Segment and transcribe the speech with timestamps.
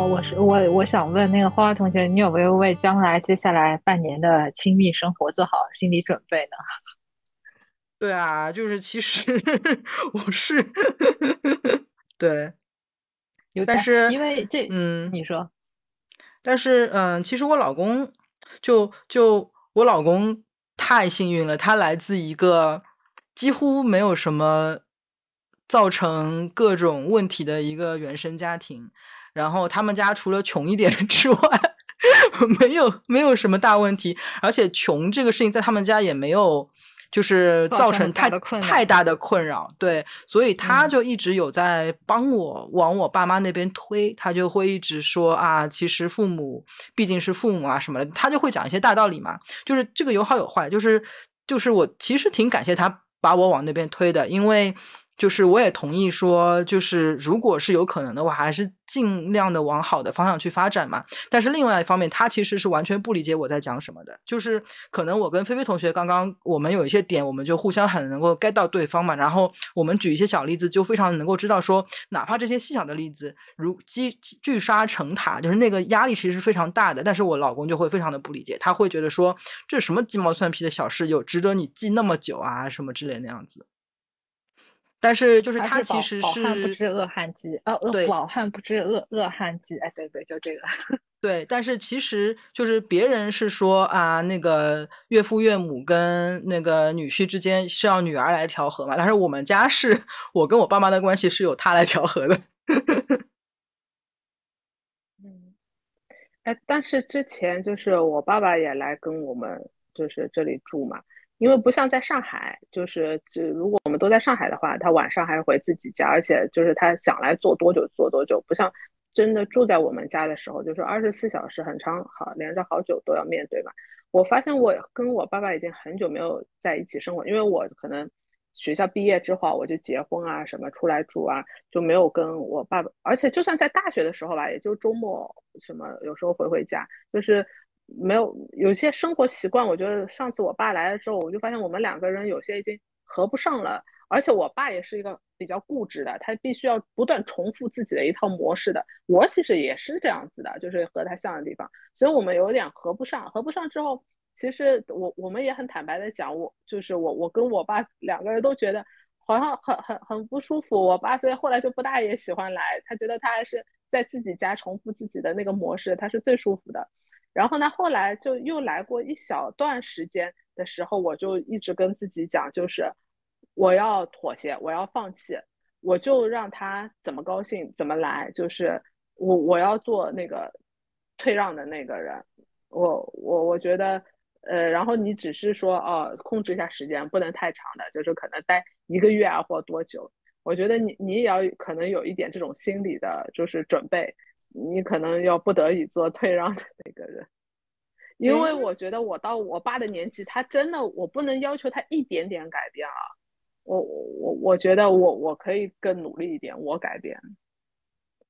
[0.00, 6.56] 哦，我是我，我想问那个花花同学，你有没有为将来接下来半年的亲密生活做好心理准备呢？
[8.00, 9.30] 对啊，就是其实
[10.14, 10.64] 我是
[12.16, 12.54] 对，
[13.66, 15.50] 但是因为这，嗯，你说，
[16.40, 18.10] 但是嗯，其实我老公
[18.62, 20.42] 就就我老公
[20.78, 22.82] 太幸运了，他来自一个
[23.34, 24.78] 几乎没有什么
[25.68, 28.90] 造成各种问题的一个原生家庭。
[29.32, 31.38] 然后他们家除了穷一点之外，
[32.60, 36.68] 没有没有什么大问题，而且穷这个事情在他们家也没有
[37.10, 38.30] 就是造成太
[38.60, 39.70] 太大的困扰。
[39.78, 49.38] 对，所以他就一直有在帮我往我爸妈那边推，他就会一直说啊，其实父母毕竟是父母啊什么的，他就会讲一些大道理嘛。
[49.64, 51.02] 就是这个有好有坏，就是
[51.46, 54.74] 就是我其实挺感谢他把我往那边推的，因为。
[55.20, 61.04] 就是我也同意说，就是如果是有可能的话，还是尽量的往好的方向去发展嘛。
[61.28, 64.18] 但是另外一方面，他其实是完全不理解我在讲什么的。
[64.26, 64.60] 就是
[64.90, 69.14] 可能我跟菲菲同学刚刚我们有一些点，我们就互相很能够 get 到对方嘛。
[69.14, 74.10] 然后我们举一些小例子，就非常能够知道说，哪怕这些细小的例子如积
[74.42, 77.00] 聚沙成塔，就是那个压力其实是非常大的。
[77.04, 79.36] 但是我老公就会非常的不理解，他会觉得说，
[79.68, 83.66] 这什么鸡毛蒜皮的小事，有值得你记那么久啊，什么之类那样子。
[85.00, 90.60] 但是就是他其实是饱汉不知饿汉饥哦，对，饱汉不知饿饿汉饥，哎，对对，就这个。
[91.22, 102.38] 对，但是其实就是别人是说啊，那个岳父岳母跟那个女婿之间是要女儿来调和嘛，但是我们家是我跟我爸妈的关系是由他来调和的。
[105.22, 105.54] 嗯，
[106.44, 111.02] 哎，但是之前就是我爸爸也来跟我们就是这里住嘛。
[111.40, 118.70] 因为不像在上海，就是就如果我们都在上海的话，他晚上还回自己家，而且就是他想来做多久做多久，不像
[119.14, 123.72] 真的住在我们家的时候，就是二十四小时很长，好连着好久都要面对嘛。
[124.10, 128.10] 我发现我跟我爸爸已经很久没有在一起生活，因为我可能
[128.52, 137.46] 学校毕业之后我就结婚啊什么出来住啊，就没有跟我爸爸，而且就算在大学的时候吧，也就周末什么有时候回回家，就是。
[137.98, 143.82] 没有有些生活习惯，我觉得上次我爸来了之后，我就发现我们两个人有些已经合不上了。
[144.12, 148.84] 而且我爸也是一个比较固执的，他必须要不断重复自己的一套模式的。
[149.06, 153.30] 我其实也是这样子的，就是和他像的地方，所以我们有点合不上。
[153.30, 154.04] 合不上之后，
[154.36, 158.84] 其实我我们也很坦白的讲，我就是我我跟我爸两个人都觉得
[159.24, 160.74] 好像很很很不舒服。
[160.74, 166.88] 我爸所以后来就不大也喜欢来，他觉得他还是在自己家重复自己的那个模式，他是最舒服的。
[167.32, 172.92] 然后呢，后来就又来过一小段时间的时候，我就一直跟自己讲，就是
[173.54, 175.38] 我要妥协，我要放弃，
[175.80, 178.82] 我就让他怎么高兴怎么来，就是
[179.14, 180.52] 我我要做那个
[181.16, 182.24] 退让的那个人。
[182.68, 184.02] 我我我觉得，
[184.42, 190.10] 呃，然后你只是说哦，控制一下时间，不能太长的，就是可能待一个月啊或多久。
[190.42, 194.14] 我觉得你你也要可能有一点这种心理的，就是准备。
[194.50, 197.26] 你可能要不得已做退让的那个人，
[198.18, 202.94] 因为我觉得我到我爸的年纪，他真的我不能要求他一点点改变啊。
[203.62, 207.20] 我我我我觉得我我可以更努力一点，我改变。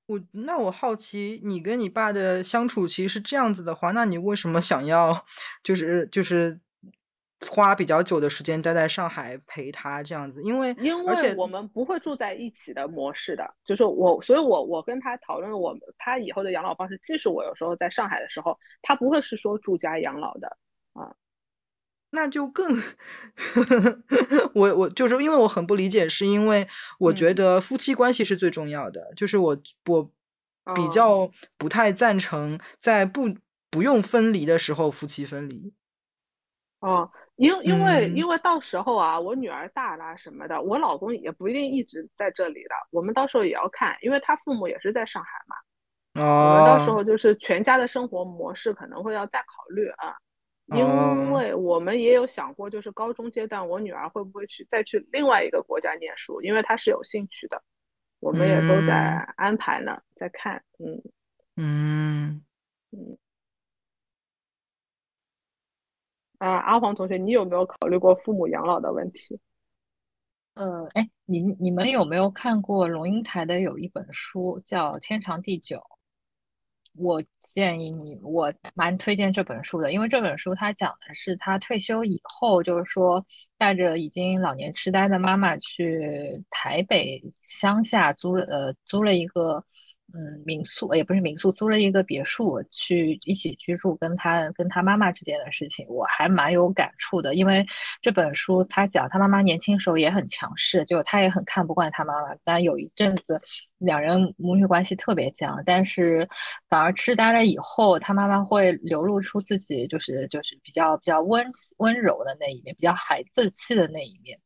[0.06, 5.24] 我那我好奇，你跟你爸的相处其实是这样子的话，那你为什么想要
[5.62, 6.60] 就是就是？
[7.48, 20.58] 花比较久的时间待在上海陪他这样子，因为因为我们不会住在一起的模式的，就是我，所以我我跟他讨论我他以后的养老方式，即使我有时候在上海的时候，他不会是说住家养老的
[20.92, 21.16] 啊，
[22.10, 22.76] 那就更，
[24.54, 26.68] 我我就是因为我很不理解，是因为
[26.98, 30.10] 我觉得夫妻关系是最重要的，就是我我
[30.74, 33.34] 比较不太赞成在不
[33.70, 35.72] 不用分离的时候夫妻分离，
[36.80, 37.10] 哦。
[37.40, 46.22] 因因为因为到时候啊，我女儿大啦什么的，我老公也不一定一直在这里的，我们到时候也要看，因为他父母也是在上海嘛。
[46.22, 46.50] 哦。
[46.50, 50.14] 我们到时候就是全家的生活模式可能会要再考虑啊，
[50.66, 57.62] 因为我们也有想过，就是高中阶段我女儿会不会去再去另外一个国家念书，因为她是有兴趣的，
[58.20, 61.02] 我们也都在安排呢，在看，嗯
[61.56, 62.44] 嗯
[62.92, 63.16] 嗯。
[66.40, 69.38] 啊，阿黄同学，你有没有考虑过父母养老的问题？
[70.54, 75.76] 呃，哎，你你们有没有看过龙应台的有一本书叫《天长地久》？
[76.94, 83.24] 我建议你，我蛮推荐这本书的，因为这本书它讲的是他退休以后，就是说
[83.58, 89.62] 带着已经老年痴呆的妈妈去台北乡下租了呃租了一个
[90.12, 97.34] 嗯，民宿也不是民宿，租了一个别墅去一起居住，跟他跟他妈妈之间的事情，我还蛮有感触的。
[97.34, 97.64] 因为
[98.02, 103.40] 这本书他讲他妈妈年轻时候也很强势，就他也很看不惯他妈妈，但有一阵子
[103.78, 106.28] 两人母女关系特别僵，但是
[106.68, 111.46] 反而痴呆了以后，他妈妈会流露出自己就是就是比较比较温
[111.78, 114.38] 温柔的那一面，比较孩子气的那一面。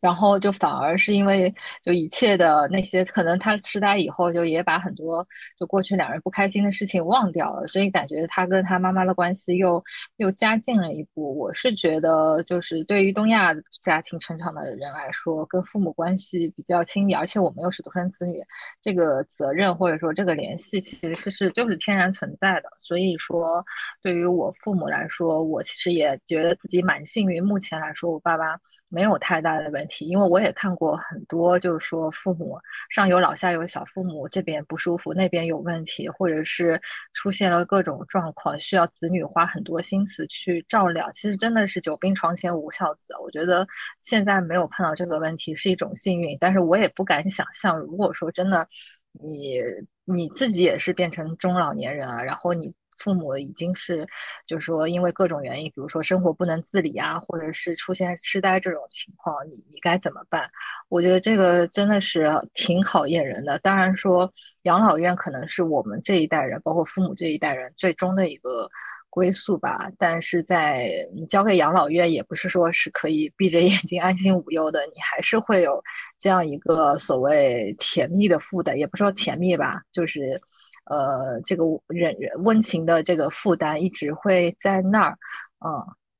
[0.00, 5.26] 然后就反而是因为就一切的那些，可能他痴呆以后，就也把很多
[5.58, 9.82] 就过去两人不开心的事情忘掉了，所以感觉他跟他妈妈的关系又
[10.16, 11.38] 又加进了一步。
[11.38, 18.42] 我是觉得，就是对于东亚家庭成长的人来说，跟父母关系比较亲密，而且我们又是独生子女，
[18.80, 22.68] 这个责任或者说这个联系其实是是就是天然存在的。
[22.82, 23.64] 所以说，
[24.02, 27.42] 对于我父母来说，我其实也觉得自己蛮幸运。
[27.42, 28.58] 目前来说，我爸爸。
[28.94, 32.56] 没有太大的问题，因为我也看过很多，就是说父母
[32.88, 36.80] 上有老下有小，父母这边不舒服，那边有问题，或者是
[37.12, 41.10] 出现了各种状况，需要子女花很多心思去照料。
[41.12, 43.12] 其实真的是久病床前无孝子。
[43.20, 43.66] 我觉得
[44.00, 48.68] 现在没有碰到这个问题是一种幸运，但是我也不敢想象，如果说真的
[49.12, 49.60] 你
[50.04, 52.72] 你自己也是变成中老年人啊，然后你。
[52.98, 54.06] 父母已经是，
[54.46, 60.50] 就是说，因为各种原因，比如说生活不能自理啊，或者是出现痴呆这种情况，你你该怎么办？
[60.88, 63.58] 我觉得这个真的是挺考验人的。
[63.58, 64.32] 当然说，
[64.62, 68.68] 养老院可能是我们这一代人，包括父母这一代人最终的一个
[69.10, 69.90] 归宿吧。
[69.98, 70.90] 但是在
[71.28, 75.82] 交给养老院，也不是说是可以闭着眼睛安心无忧的，你还是会有
[76.18, 80.40] 这样一个所谓甜蜜的负担，也不说甜蜜吧，就是。
[80.84, 85.18] 呃，这个人人温情的这个负担一直会在那儿，
[85.64, 85.70] 嗯，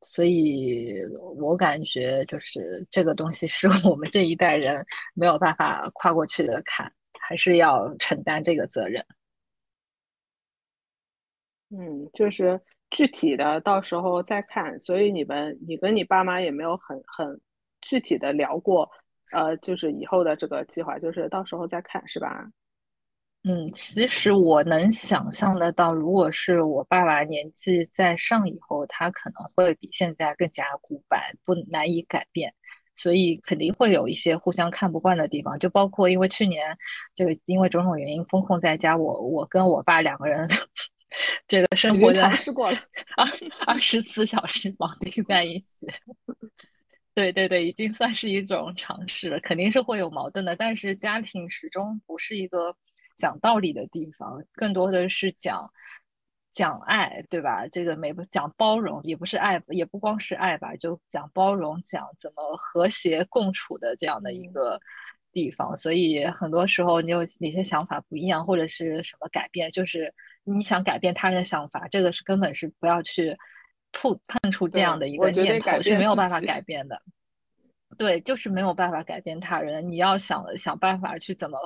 [0.02, 0.94] 所以
[1.38, 4.84] 我感觉就是这个东西是 我们这一代人
[5.14, 6.90] 没有办法跨过去的坎，
[7.20, 9.04] 还是要承担这个责任。
[11.70, 14.78] 嗯，就是具体的到时候再看。
[14.78, 17.40] 所以你们，你跟你爸妈也没有很很
[17.80, 18.88] 具体的聊过，
[19.32, 22.48] 呃，就是以后的这个计划，就是到时候再看，是吧？
[23.46, 32.54] 嗯，其实我能想象得到，如果是我爸爸年纪再上以后，他可能会比现在更加古板，不难以改变，
[32.96, 36.74] 所以肯定会有一些互相看不惯的地方，就包括因为去年
[37.14, 40.48] 这个因为种种原因封控在家，我我跟我爸两个人
[41.46, 42.78] 这个生活尝试过了
[43.18, 43.28] 二
[43.66, 45.86] 二十四小时绑定在一起，
[47.14, 52.74] 对对对，已经算是一种尝试了，肯定是会有矛盾的，但是家庭始终不是一个。
[53.16, 55.72] 讲道理的地方，更多的是讲
[56.50, 57.66] 讲爱，对吧？
[57.68, 64.80] 这个没不讲包容，也不是爱，也不光是爱吧，就讲包容，讲怎么和谐共处的这样的一个
[65.32, 65.76] 地方。
[65.76, 70.14] 所以很多时候，你有哪些想法不一样，或者是什么改变，就是
[70.44, 73.36] 你想改变他人的想法，这个是根本是不要去
[73.92, 77.02] 碰碰触这样的一个念头，是没有办法改变的。
[77.96, 79.88] 对，就是没有办法改变他人。
[79.88, 81.58] 你要想想办法去怎么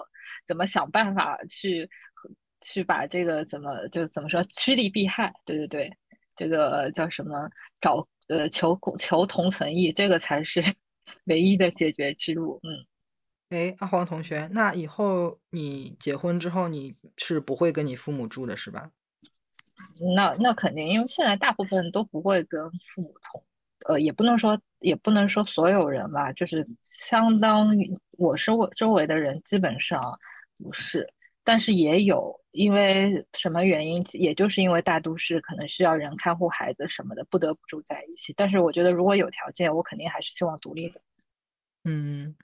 [0.46, 1.88] 怎么想办法去
[2.60, 5.32] 去把这个怎么就怎么说趋利避害。
[5.44, 5.96] 对对对，
[6.34, 10.62] 这个叫什么找呃求求同存异，这个才是
[11.25, 12.60] 唯一的解决之路。
[12.62, 18.91] 嗯，哎，阿黄同学，那以后你结婚之后你是不会跟你父母住的是吧？
[20.14, 23.44] 那那肯定，因为现在大部分都不会跟父母同。
[23.88, 30.18] 呃，也不能说，也不能说所有人吧，就是相当于我周围周围的人基本上
[30.62, 31.10] 不是，
[31.42, 38.34] 但是也有，因为什么原因，也就是因为大都市可能需要人看护孩子什么的，不得不住在一起。
[38.36, 41.00] 但是我觉得如果有条件，我肯定还是希望独立的。
[41.84, 42.36] 嗯，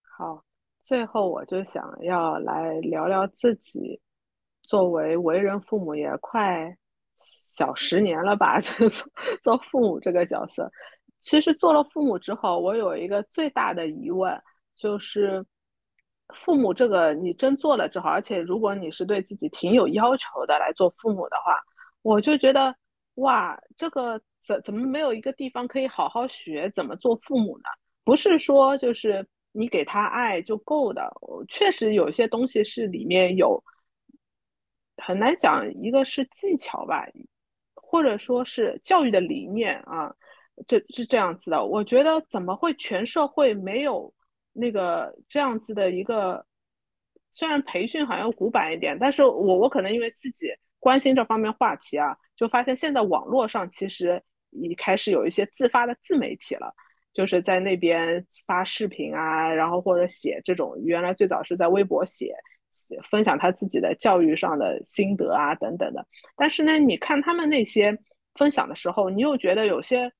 [0.00, 0.42] 好，
[0.82, 4.00] 最后我就想要来聊聊自己
[4.64, 6.76] 作为为人父母也快。
[7.22, 9.08] 小十年了吧， 就做
[9.42, 10.70] 做父母这个角色。
[11.20, 14.42] 其实做了父母之后，我有一个最大的疑问，
[14.74, 15.44] 就是
[16.34, 21.56] 父母这个你真做了之后，而且如果你是对自己挺有要求的来做父母的话，
[22.02, 22.74] 我就觉得
[23.14, 27.64] 哇，这个怎怎么没有一个地方可以好好学怎么做父母呢？
[28.04, 31.08] 不是说就是你给他爱就够的，
[31.48, 33.62] 确实有些东西是里面有
[34.96, 37.06] 很难讲，一个是技巧吧。
[37.74, 40.14] 或者说是教育的理念啊，
[40.66, 41.64] 这是这样子的。
[41.64, 44.12] 我觉得怎么会全社会没有
[44.52, 46.46] 那个这样子的一个？
[47.30, 56.74] 虽然培训好像古板一点，但是我我可能因为自己关心这方面话题啊，就发现现在网络上其实已开始有一些自发的自媒体了。
[57.14, 62.34] 就是在那边发视频啊，然后或者写这种，原来最早是在微博写，
[63.10, 66.06] 分享他自己的教育上的心得啊等等的。
[66.36, 67.98] 但是呢，你看他们那些
[68.34, 70.12] 分享的时候，你又觉得有些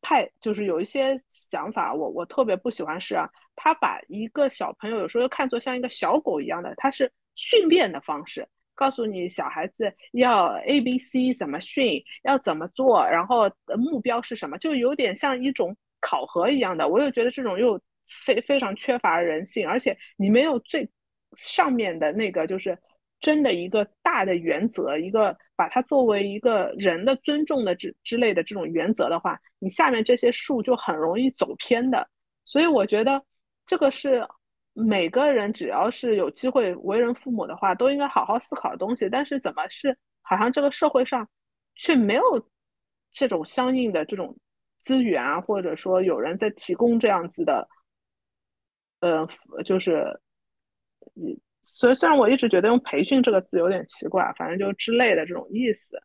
[0.00, 8.48] 派，就是有一些想法，我我特别不喜欢是啊，他把一个小朋友有时候又看作像一个小狗一样的，他是训练的方式。
[8.74, 16.88] 告诉你小孩子要 A B C 怎么训，要怎么做，然后目标是什么，就有点像一种考核一样的。
[16.88, 17.78] 我又觉得这种又
[18.24, 20.88] 非非常缺乏人性，而且你没有最
[21.36, 22.78] 上面的那个，就是
[23.20, 32.08] 真的一个大的原则，一个把它作为一个人的尊重的之之类的这种原则的话，你下面这些树就很容易走偏的。
[32.44, 33.22] 所以我觉得
[33.66, 34.26] 这个是。
[34.72, 39.08] 每个人只要是有机会为人父母的话，都应该好好思考的东西。
[39.10, 41.28] 但是怎么是好像这个社会上
[41.74, 42.22] 却没有
[43.12, 44.38] 这种相应的这种
[44.78, 47.68] 资源啊，或者说有人在提供这样子的，
[49.00, 49.28] 呃，
[49.64, 50.20] 就是
[51.62, 56.00] 所以虽然我一直觉得用培训这个字有点奇怪，反正就之类的这种意思。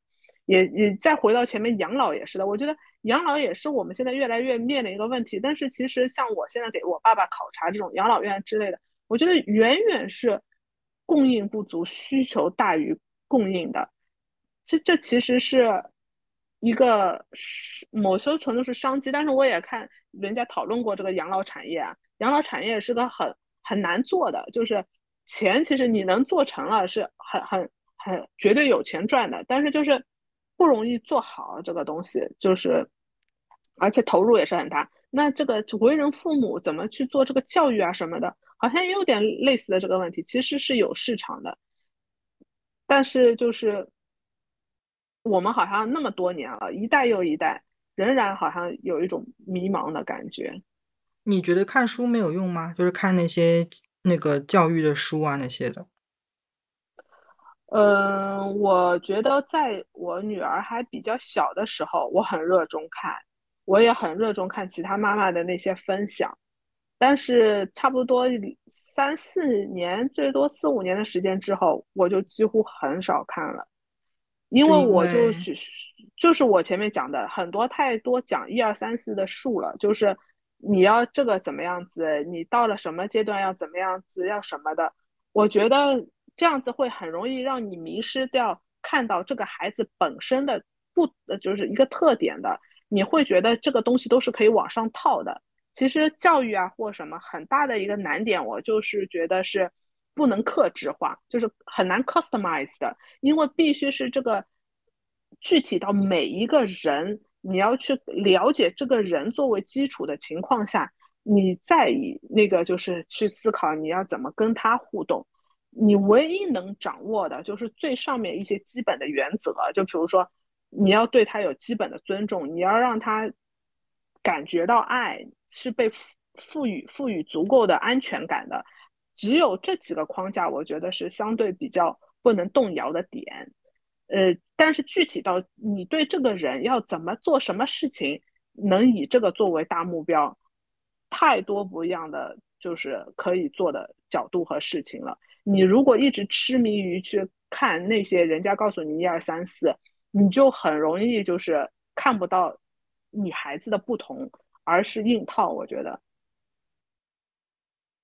[0.46, 2.76] 也也再回到前面养老也是的，我觉得。
[3.06, 10.42] 养老也是我们现在越来越面临一个问题，但是其实像我现在给我爸爸考察这种养老院之类的，我觉得远远是
[11.06, 13.88] 供应不足，需求大于供应的。
[14.66, 15.84] 这这其实是
[16.62, 23.32] 一个是某些程度是商机，但是我也看人家讨论过这个养老产业啊，养老产业是个很
[23.62, 24.84] 很难做的，就是
[25.26, 30.06] 钱其实你能做成了是很很很绝对有钱赚的，但是就是
[30.58, 32.90] 不容易做好这个东西，就是。
[33.78, 41.58] 而且投入也是很大，那这个为人父母怎么去做这个教育啊什么的，好像也有点类似的这个问题，其实是有市场的，
[42.88, 43.90] 但是就是
[45.24, 47.66] 我们好像那么多年了，一代又一代，
[47.96, 50.62] 仍然好像有一种迷茫的感觉。
[51.24, 52.74] 你觉得看书没有用吗？
[52.78, 53.68] 就是看那些
[54.06, 55.86] 那个教育的书啊那些的。
[57.68, 63.14] 嗯，我觉得在我女儿还比较小的时候，我很热衷看。
[63.66, 66.38] 我也很热衷看其他妈妈的那些分享，
[67.00, 68.26] 但是差不多
[68.68, 73.68] 三四年，最多四五年的时间之后，我就几乎很少看了，
[74.50, 75.66] 因为我就只是
[76.16, 80.16] 就是我前面讲的很多太多讲一二三四的数了，就是
[80.58, 84.94] 你要这个怎么样子，你到了什么阶段要怎么样子，要什么的，
[85.32, 92.60] 我觉得这样子会很容易让你迷失掉看到这个孩子本身的不呃就是一个特点的。
[92.88, 95.42] 你会觉得这个东西都是可以往上套的。
[95.74, 99.72] 其实教育啊或什么很大的一个难点，我就是觉得是
[100.14, 104.46] 不能克制化，就是很难 customize 的，因为必须是这个
[105.42, 110.92] 具体到每一个人，你要去了解这个人作为基础的情况下，
[111.24, 115.28] 你再以那个就是去思考你要怎么跟他互动。
[115.70, 120.30] 你唯一能掌握的就是最上面一些基本的原则，就比如说。
[120.78, 123.32] 你要对他有基本的尊重，你要让他
[124.22, 125.90] 感觉到爱是被
[126.34, 128.66] 赋予赋予足够的安全感的。
[129.16, 133.54] 只有这几个框架，我觉得是相对比较不能动摇的点。
[134.08, 138.22] 呃，但是具体到你对这个人要怎么做什么事情，
[138.54, 140.38] 能以这个作为大目标，
[141.10, 145.18] 太多不一样的就是可以做的角度和事情了。
[145.44, 149.76] 你如果一直痴迷于去看那些人家告诉你一二三四。
[150.18, 152.58] 你就很容易就是看不到
[153.10, 154.32] 你孩子的不同，
[154.64, 155.50] 而是硬套。
[155.50, 156.00] 我觉得，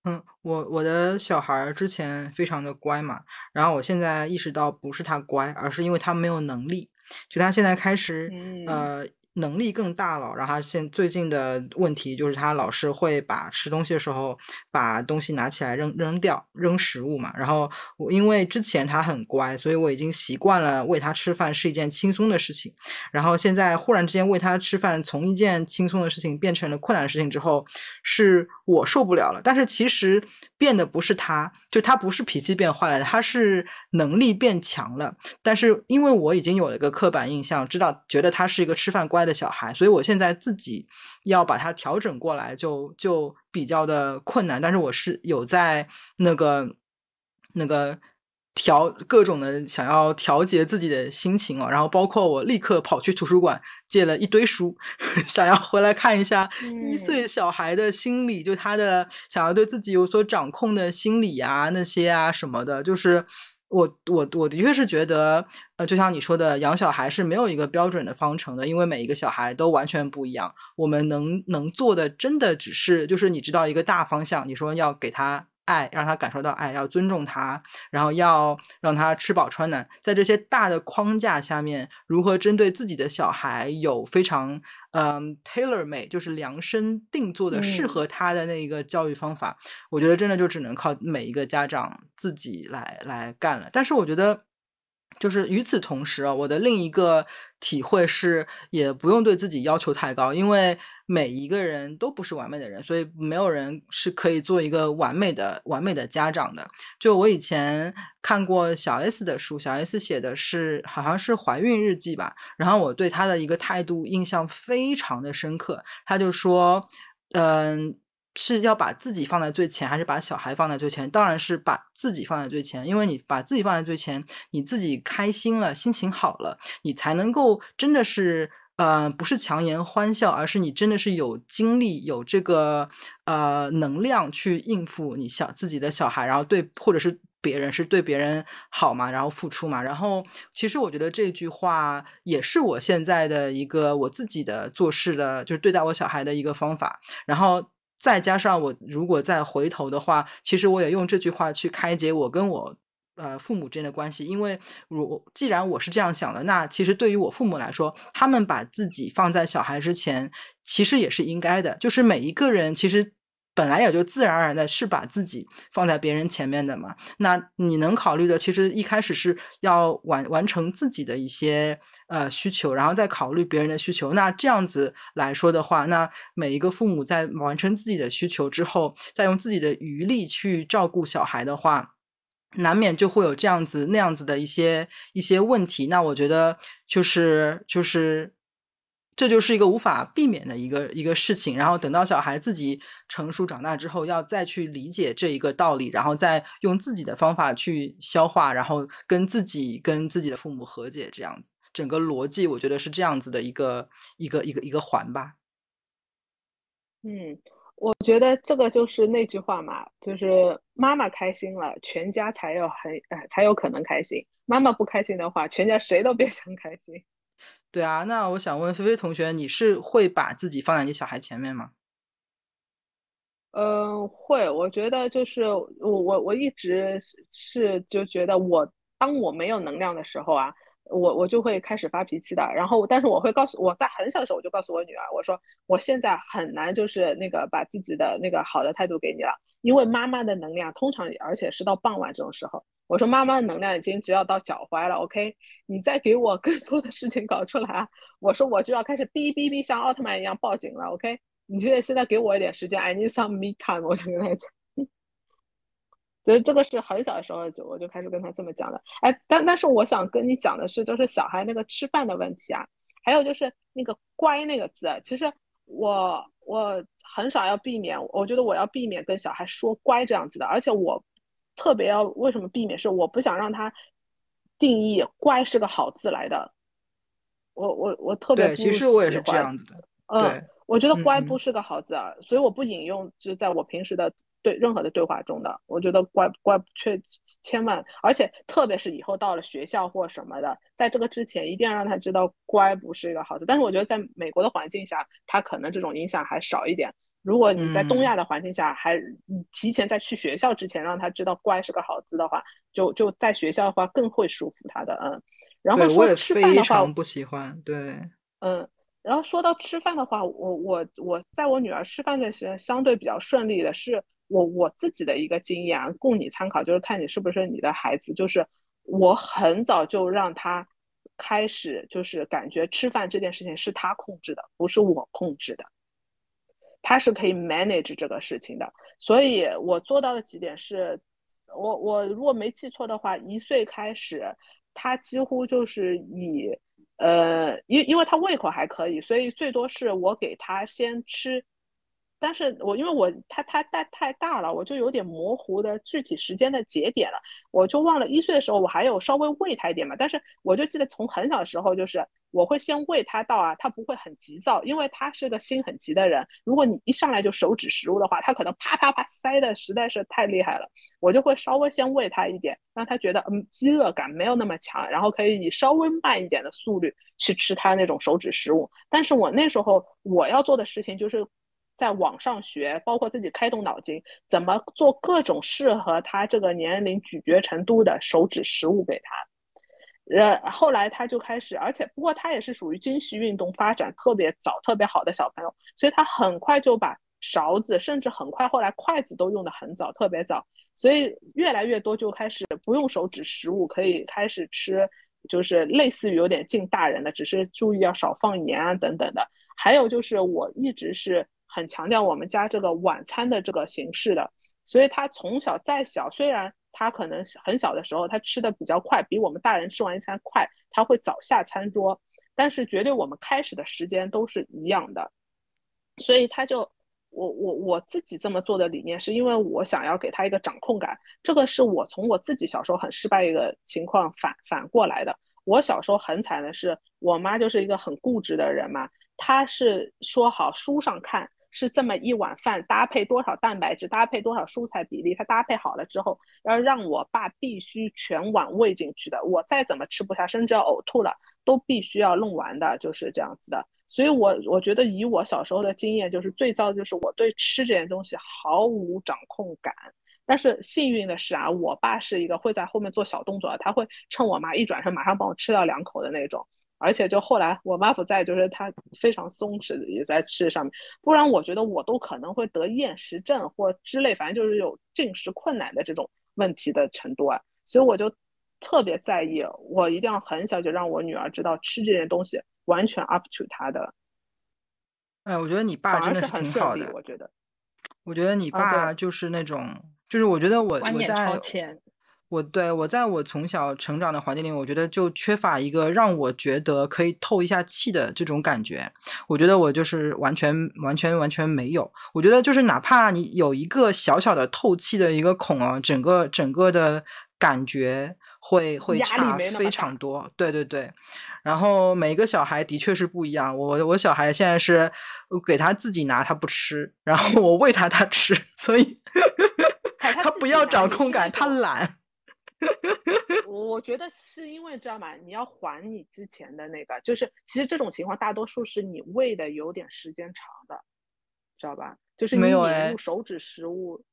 [0.04, 3.22] 嗯，我我的小孩之前非常的乖嘛，
[3.54, 6.90] 然后我现在意识到不是他乖，而是因为他没有能力，
[7.30, 8.32] 就他现在开始
[8.68, 9.06] 呃。
[9.36, 14.38] 能力更大了，然后他现最近的问题就是他老是会把吃东西的时候
[14.72, 17.32] 把东西拿起来扔扔掉，扔食物嘛。
[17.38, 22.74] 然后我因为之前他很乖，所以我已经习惯了喂他吃饭是一件轻松的事情。
[23.14, 27.66] 然后现在忽然之间喂他吃饭从一件轻松的事情变成了困难的事情之后，
[28.04, 29.40] 是我受不了了。
[29.42, 30.22] 但是其实
[30.58, 35.16] 变的不是他，就他不是脾气变坏了，他是能力变强了。
[35.42, 39.21] 但是因为我已经有了一个刻板印象，知道觉得他是一个吃饭乖。
[39.26, 40.88] 的小孩，所以我现在自己
[41.26, 44.62] 要把它调整过来，就就比较的困难。
[44.62, 45.88] 但是我是有在
[46.18, 46.76] 那个
[47.54, 48.00] 那个
[48.54, 51.68] 调各种的想要调节自己的心情哦。
[51.70, 54.78] 然后包括我立刻跑去图书馆借了一堆书，
[55.26, 56.50] 想要回来看一下
[56.84, 63.26] 一岁小孩的心理，就他的想要对自己有所掌控的心理啊，那些啊什么的，就是
[63.72, 65.46] 我我我的确是觉得，
[65.78, 70.54] 呃，就像你说的，养小孩是没有一个标准的方程的，因为每一个小孩都完全不一样。
[70.76, 75.48] 我们能能做的，真的只是就是你知道一个大方向，你说要给他。
[75.72, 84.62] 爱让他感受到爱，要尊重他，然后要让他吃饱穿暖，在这些大的框架下面，如何针对自己的小孩有非常
[84.92, 89.58] 嗯 tailor made，就是量身定做的适合他的那一个教育方法，
[89.90, 93.70] 我觉得真的就只能靠每一个家长自己来来干了。
[93.72, 94.44] 但是我觉得。
[95.20, 97.26] 就是与此同时啊，我的另一个
[97.60, 106.68] 体会是，也不用对自己要求太高，因为每一个人都不是完美的人，所以没有人是可以做一个完美的、完美的家长的。
[107.00, 116.88] 就我以前看过小 S 的书，小 S 写的是好像是怀孕日记吧，然后我对她的一个态度印象非常的深刻，他就说，
[117.34, 117.96] 嗯。
[118.36, 121.10] 是要把自己放在最前，还是把小孩放在最前？
[121.10, 132.88] 当然是把自己放在最前，因为你把自己放在最前，你自己开心了，心情好了，你才能够真的是，呃，不是强颜欢笑，而是你真的是有精力、有这个
[133.26, 139.82] 呃能量去应付你小自己的小孩，然后对或者是别人是对别人好嘛，然后付出嘛。
[139.82, 147.02] 然后其实我觉得这句话也是我现在的一个我自己的做事的，就是对待我小孩的一个方法。
[147.26, 147.71] 然后。
[148.02, 152.76] 再加上我如果再回头的话，其实我也用这句话去开解我跟我
[153.16, 160.32] 呃父母之间的关系，因为如既然我是这样想的，那其实对于我父母来说，他们把自己放在小孩之前，
[160.64, 161.78] 其实也是应该的。
[161.78, 163.14] 就是每一个人其实。
[163.54, 166.96] 本来也就自然而然的是把自己放在别人前面的嘛。
[167.18, 174.14] 那你能考虑的，其实一开始是要完完成自己的一些呃需求，然后再考虑别人的需求。
[174.14, 181.96] 那这样子来说的话，那每一个父母在完成自己的需求之后，再用自己的余力去照顾小孩的话，
[182.56, 185.88] 难免就会有这样子那样子的一些一些问题。
[185.88, 188.34] 那我觉得就是就是。
[189.22, 205.34] 这就是一个无法避免的一个一个事情，然后等到小孩自己成熟长大之后，要再去理解这一个道理，然后再用自己的方法去消化，然后跟自己跟自己的父母和解，这样子，整个逻辑我觉得是这样子的一个一个一个一个环吧。
[207.04, 207.38] 嗯，
[207.76, 217.04] 我觉得这个就是那句话嘛，就是妈妈开心了，全家才有很呃才有可能开心；妈妈不开心的话，全家谁都别想开心。
[217.72, 221.72] 对啊，那我想问菲菲同学，你是会把自己放在你小孩前面吗？
[223.52, 224.50] 嗯，会。
[224.50, 227.00] 我觉得就是我我我一直
[227.32, 230.54] 是就觉得我当我没有能量的时候啊，
[230.84, 232.44] 我我就会开始发脾气的。
[232.54, 242.66] 然后，但是我会告诉我在很小的时候我就告诉我女儿，我说我现在很难就是那个把自己的那个好的态度给你了，因为妈妈的能量通常而且是到傍晚这种时候。
[242.92, 245.34] 我说妈妈的能量已经只要到脚踝了，OK，
[245.66, 247.88] 你再给我更多的事情搞出来！
[248.20, 254.52] 我说我就要开始哔哔哔像奥特曼一样报警了，OK，你现在现在给我一点时间，I need some me time，我就跟他讲。
[256.26, 258.84] 所以这个是很小的时候就我就开始跟他这么讲的。
[259.04, 262.68] 哎，但但是我想跟你讲的是，就是小孩那个吃饭的问题啊，
[263.06, 265.32] 还有就是那个乖那个字，其实
[265.64, 271.02] 我我很少要避免，我觉得我要避免跟小孩说乖这样子的，而且我。
[271.62, 272.76] 特别要为什么避免？
[272.76, 273.72] 是我不想让他
[274.58, 276.52] 定义“乖”是个好字来的。
[277.54, 279.76] 我我我特别对，其实我也是这样子的。
[280.08, 285.62] 嗯，我觉得“乖”不是个好字啊，所以我不引用，就在我平时的对任何的对话中的。
[285.68, 287.00] 我觉得“乖”“乖”却
[287.44, 293.46] 千万，而且特别是以后到了学校或什么的，在这个之前一定要让他知道“乖”不是一个好字。
[293.46, 296.92] 但是我觉得在美国的环境下，他可能这种影响还少一点。
[297.22, 305.22] 如果你在东亚的环境下，还你提前在去学校之前让他知道乖是个好字的话，就就在学校的话更会束缚他的，嗯。
[305.62, 307.76] 然后说吃饭的话，不喜欢，对，
[308.40, 308.68] 嗯。
[309.04, 318.46] 然后说到吃饭的话，我我我在我女儿吃饭的时候相对比较顺利的是我我自己的一个经验啊，供你参考，就是看你是不是你的孩子，就是
[318.84, 320.68] 我很早就让他
[321.18, 325.66] 开始就是感觉吃饭这件事情是他控制的，不是我控制的。
[326.82, 331.00] 他是可以 manage 这个事情的，所以我做到的几点是，
[331.56, 334.36] 我我如果没记错的话，一岁开始，
[334.74, 336.50] 他几乎就是以，
[336.98, 341.44] 呃，因因为他胃口还可以，所以最多是我给他先吃
[342.22, 347.18] 但是我因为我他他太太大了，我就有点模糊的具体时间的节点了，
[347.50, 371.26] 我就忘了一岁的时候我还有稍微喂他一点嘛，但是我就记得从很小的时候就是我会先喂他到啊，他不会很急躁，因为他是个心很急的人，如果你一上来就手指食物的话，他可能啪啪啪塞的实在是太厉害了，我就会稍微先喂他一点，让他觉得嗯饥饿感没有那么强，然后可以以稍微慢一点的速率去吃他那种手指食物，但是我那时候我要做的事情就是。
[371.78, 379.16] 在网上学，包括自己开动脑筋，怎么做各种适合他这个年龄咀嚼程度的手指食物给他。
[380.16, 390.46] 呃，后来他就开始，而且不过他也是属于精细运动发展特别早、特别好的小朋友，所以他很快就把勺子，甚至很快后来筷子都用的很早，特别早。
[390.76, 394.88] 所以越来越多就开始不用手指食物，可以开始吃，
[395.30, 399.26] 就是类似于有点近大人的，只是注意要少放盐啊等等的。
[399.56, 401.26] 还有就是我一直是。
[401.54, 404.32] 很强调我们家这个晚餐的这个形式的，
[404.64, 412.00] 所以他从小再小，虽然他可能很小的时候他吃的比较快，比我们大人吃完一餐快，他会早下餐桌，
[412.36, 415.12] 但是绝对我们开始的时间都是一样的，
[415.98, 416.60] 所以他就
[417.10, 425.20] 我我我自己这么做的理念是因为我想要给他一个掌控感，这个是我从我自己小时候很失败一个情况反反过来的。
[425.44, 428.88] 我小时候很惨的是，我妈就是一个很固执的人嘛，
[429.18, 431.30] 她是说好书上看。
[431.52, 439.24] 是这么一碗饭搭配多少蛋白质，搭配多少蔬菜比例，它搭配好了之后，要让我爸必须全碗喂进去的。
[439.24, 441.14] 我再怎么吃不下，甚至要呕吐了，
[441.46, 443.68] 都必须要弄完的，就是这样子的。
[443.88, 449.74] 所以，我我觉得以我小时候的经验，就是最糟的就是我对吃这件东西毫无掌控感。
[450.26, 456.48] 但是幸运的是啊，我爸是一个会在后面做小动作，他会趁我妈一转身，马上帮我吃掉两口的那种。
[456.82, 460.72] 而且就后来我妈不在，就是她非常松弛，也在吃上面。
[461.02, 467.40] 不然我觉得我都可能会得厌食症或之类，反正就是有进食困难的这种问题的程度啊。
[467.66, 468.12] 所以我就
[468.60, 473.94] 特别在意，我一定要很小就让我女儿知道吃这件东西完全 up to 她的。
[475.24, 476.92] 哎，我觉得你爸真的是挺好的。
[476.94, 477.30] 我觉得，
[478.04, 479.70] 我觉得你爸就是那种，
[480.10, 481.40] 就是我觉得我我在。
[482.32, 488.90] 我对我在我从小成长的环境里，我觉得就缺乏一个让我觉得可以透一下气的这种感觉。
[489.28, 491.92] 我觉得我就是完全完全完全没有。
[492.14, 497.04] 我觉得就是哪怕你有一个小小的透气的一个孔啊，整个整个的
[497.38, 500.32] 感觉会会差非常多。
[500.38, 500.90] 对对对。
[501.44, 503.58] 然后每个小孩的确是不一样。
[503.58, 504.90] 我我小孩现在是
[505.46, 508.98] 给他自己拿他不吃，然后我喂他他吃，所以
[510.00, 511.98] 他不要掌控感，他懒。
[513.48, 515.16] 我觉得是因为知道吗？
[515.16, 520.82] 你要还你之前的那个，就是其实这种情况大多数是你喂的有点时间长的，
[521.58, 521.98] 知道吧？
[522.18, 524.04] 就是你引入手指食物，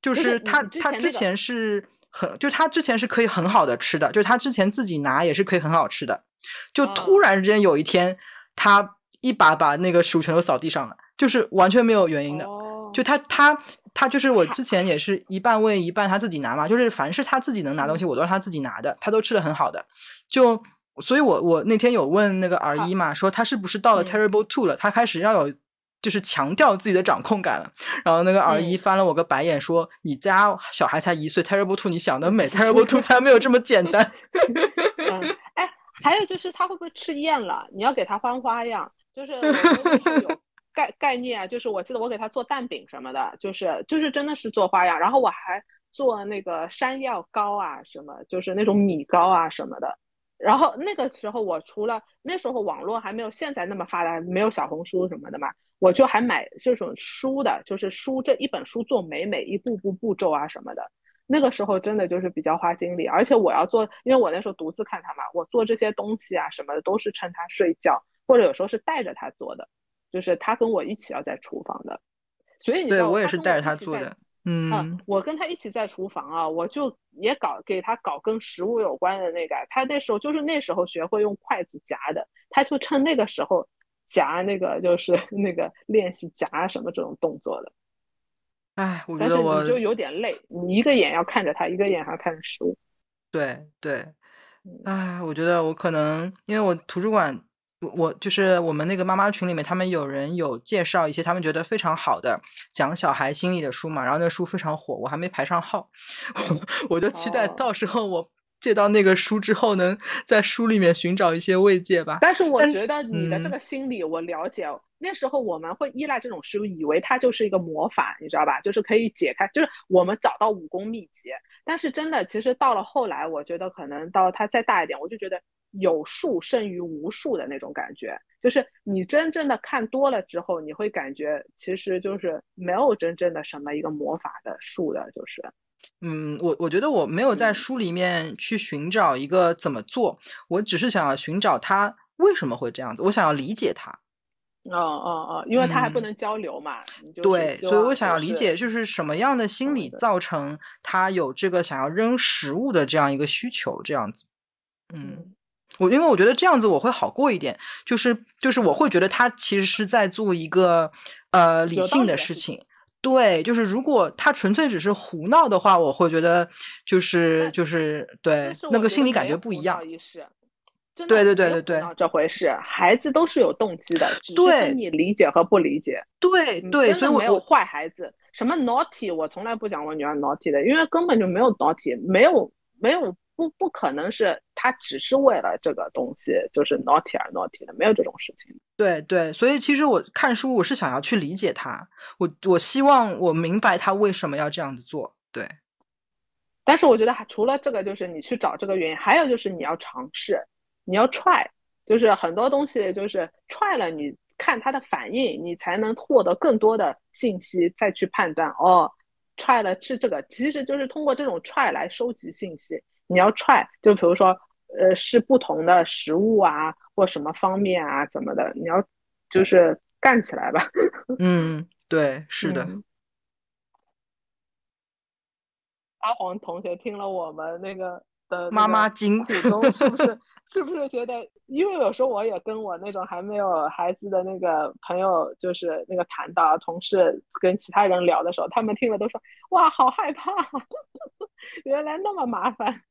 [0.00, 6.24] 就是他他之前是很，就他之前是可以很好的吃的，就是他之前自己拿也是可以很好吃的，
[6.72, 8.16] 就突然之间有一天
[8.54, 12.44] 他一把把那个食物全都扫地上了，就是完全没有原因的，
[12.92, 13.60] 就他他。
[13.98, 19.82] 他就是我之前也是一半喂一半他自己拿嘛，就是凡是他自己能拿东西，我都让他自己拿的，他都吃的很好的。
[20.28, 20.62] 就
[21.00, 25.52] 所以，我我那天有问那个儿一嘛，说他是不是到了 terrible two 了，他开始要有
[26.02, 27.72] 就是强调自己的掌控感了。
[28.04, 34.12] 然后那个儿一翻了我个白眼，说：“你家小孩才一岁，terrible two 你想得美， terrible two 才没有这么简单。
[35.56, 35.68] ”哎，
[36.02, 37.66] 还有就是他会不会吃厌了？
[37.74, 40.40] 你要给他换花样，就是有。
[40.76, 49.98] 概概念啊，就是我记得我给他做蛋饼什么的，就是就是真的是做花样，然后我还做那个山药糕啊什么，就是那种米糕啊什么的。
[50.38, 60.90] 然后那个时候我除了那时候网络还没有现在那么发达，没有小红书什么的嘛，我就还买这种书的，就是书这一本书做美美一步步步骤啊什么的。
[61.26, 69.68] 那个时候真的就是比较花精力，而且我要做，因为我那时候独自看他嘛，我做这些东西啊什么的都是趁他睡觉，或者有时候是带着他做的。
[70.16, 72.00] 就是他跟我一起要在厨房的，
[72.58, 74.16] 所以你对我也是带着他做的。
[74.46, 79.54] 嗯，我跟他一起在厨房啊，我就也搞给他搞跟食物有关的那个。
[79.68, 83.68] 他那时候就是那时候学会用筷子夹的，他就趁那个时候
[84.06, 87.72] 夹那个，就是 那个练习夹什么这种动作的。
[88.76, 92.74] 哎，我觉得我就有点累，你一个眼要看着他，一个眼还要看着食物。
[93.30, 94.02] 对对，
[94.86, 97.38] 哎，我觉得我可能因为我图书馆。
[97.96, 102.40] 我就是我们那个妈妈群里面，他们有人有介绍一些他们觉得非常好的
[102.72, 105.90] 讲小孩心理的书嘛，然后那书非常火，我还没排上号，
[106.88, 112.18] 我就期待到时候我借到那个书之后，能在书里面寻找一些慰藉吧。
[112.20, 114.66] 但是我觉得你的这嗯个心理我了解，
[114.98, 118.58] 那时候我们会依赖这种书，以为它就是一个魔法，你知道吧？
[118.62, 121.28] 就是可以解开，就是我们找到武功秘籍。
[121.66, 125.40] 但是真的，其实到了后来，我觉得可能到他再大一点，我就觉得
[125.78, 128.16] 有数胜于无数的那种感觉。
[128.40, 135.42] 就是你真正的看多了之后，你会感觉其实就是没有真正的什么一个魔法的术的，就是
[136.00, 143.90] 嗯，我我觉得我没有在嗯书里面去寻找一个怎么做，我只是想要寻找他为什么会这样子，我想要理解他。
[144.68, 146.82] 哦哦哦，因为他还不嗯能交流嘛，
[147.22, 154.26] 对，所以我想要理解，就是什么样的心理造成他有这个想要扔食物的这样一个需求，这样子。
[154.92, 155.35] 嗯，嗯
[155.78, 160.90] 我因为我觉得这样子我会好过一点，就是就是我会觉得他其实是在做一个
[161.30, 162.60] 呃理性的事情。
[163.02, 166.48] 对，就是如果他纯粹只是胡闹的话，我会觉得
[166.84, 169.80] 就是就是对那个心理感觉不一样
[170.94, 176.02] 对对对对对这回事，孩子都是有动机的，只是对你理解和不理解。
[176.02, 182.50] 嗯对对，所以我有坏孩子，什么 naughty，我从来不讲我女儿 naughty 的，因为根本就没有 naughty，没有
[182.80, 188.58] 没有不不可能是他只是为了这个东西就是 naughty 而 naughty 的，没有这种事情。
[188.76, 191.86] 对对，所以其实我看书，我是想要去理解他，
[192.18, 195.14] 我我希望我明白他为什么要这样子做。
[195.30, 195.46] 对，
[196.64, 200.42] 但是我觉得还除了这个，就是你去找这个原因，还有就是你要尝试，
[200.84, 201.46] 你要 try，
[201.84, 208.90] 就是很多东西就是 try 了，你看他的反应，你才能获得更多的信息，再去判断哦
[209.36, 212.82] ，try 了是这个，其实就是通过这种 try 来收集信息。
[213.06, 214.28] 你要 try，就比如说
[214.78, 218.82] 呃是不同的食物啊，或什么方面啊怎么的，你要
[219.30, 220.60] 就是干起来吧。
[221.18, 222.82] 嗯，对，是的，嗯
[226.00, 230.18] 阿黄同学听了我们那个的妈妈经苦衷，是不是？
[230.48, 231.28] 是不是觉得？
[231.46, 240.32] 因为有时候我也跟我那种还没有孩子的那个朋友，就是那个谈到同事跟其他人聊的时候，他们听了都说：“哇，好害怕，
[241.64, 242.82] 原来那么麻烦。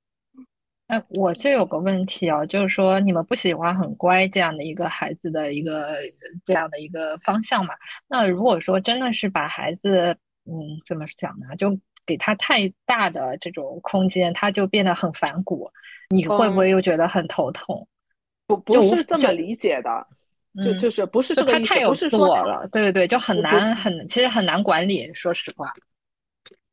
[0.87, 5.95] 哎，我这有个问题啊，就是说你们不喜欢很乖这样的一个孩子的一个
[6.43, 7.73] 这样的一个方向嘛？
[8.07, 10.53] 那如果说真的是把孩子，嗯，
[10.85, 11.55] 怎么讲呢？
[11.57, 15.71] 就给他太大的这种空间，他就变得很反骨，
[16.09, 17.87] 你会不会又觉得很头痛？
[18.45, 20.07] 不”不是这么理解的，
[20.53, 25.73] 就嗯，就是不是个意思，他太有自我了，对对对，就很难很，其实很难管理，说实话。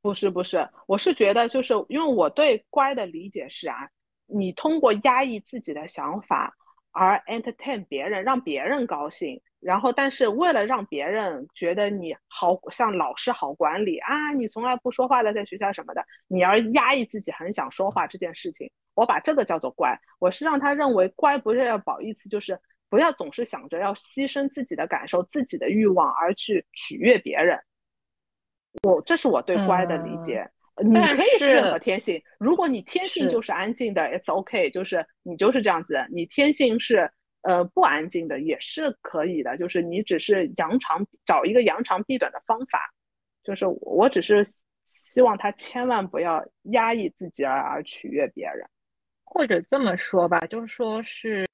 [0.03, 3.88] 不是不是，我是觉得就是因为我对乖的理解是啊，
[4.33, 6.57] 你通过压抑自己的想法
[6.90, 22.59] 而 entertain 别人，让别人高兴，然后但是为了让别人觉得你好像老师好管理啊，你从来不说话的在学校什么的，你而压抑自己很想说话这件事情，我把这个叫做乖，我是让他认为乖不是要褒义词，就是
[22.90, 27.59] 不要总是想着要牺牲自己的感受、自己的欲望而去取悦别人。
[28.83, 30.51] 我这是我对乖的理解。
[30.82, 36.06] 你但可以适合天性，如果你天性就是安静的，it's OK，就是你就是这样子。
[36.11, 37.11] 你天性是
[37.42, 42.92] 呃不安静的，也是可以的，就是你只是扬长找一个扬长避短的方法。
[43.44, 44.44] 就是我只是
[44.88, 48.66] 希望他千万不要压抑自己而而取悦别人。
[49.24, 51.48] 或者这么说吧，就是说是，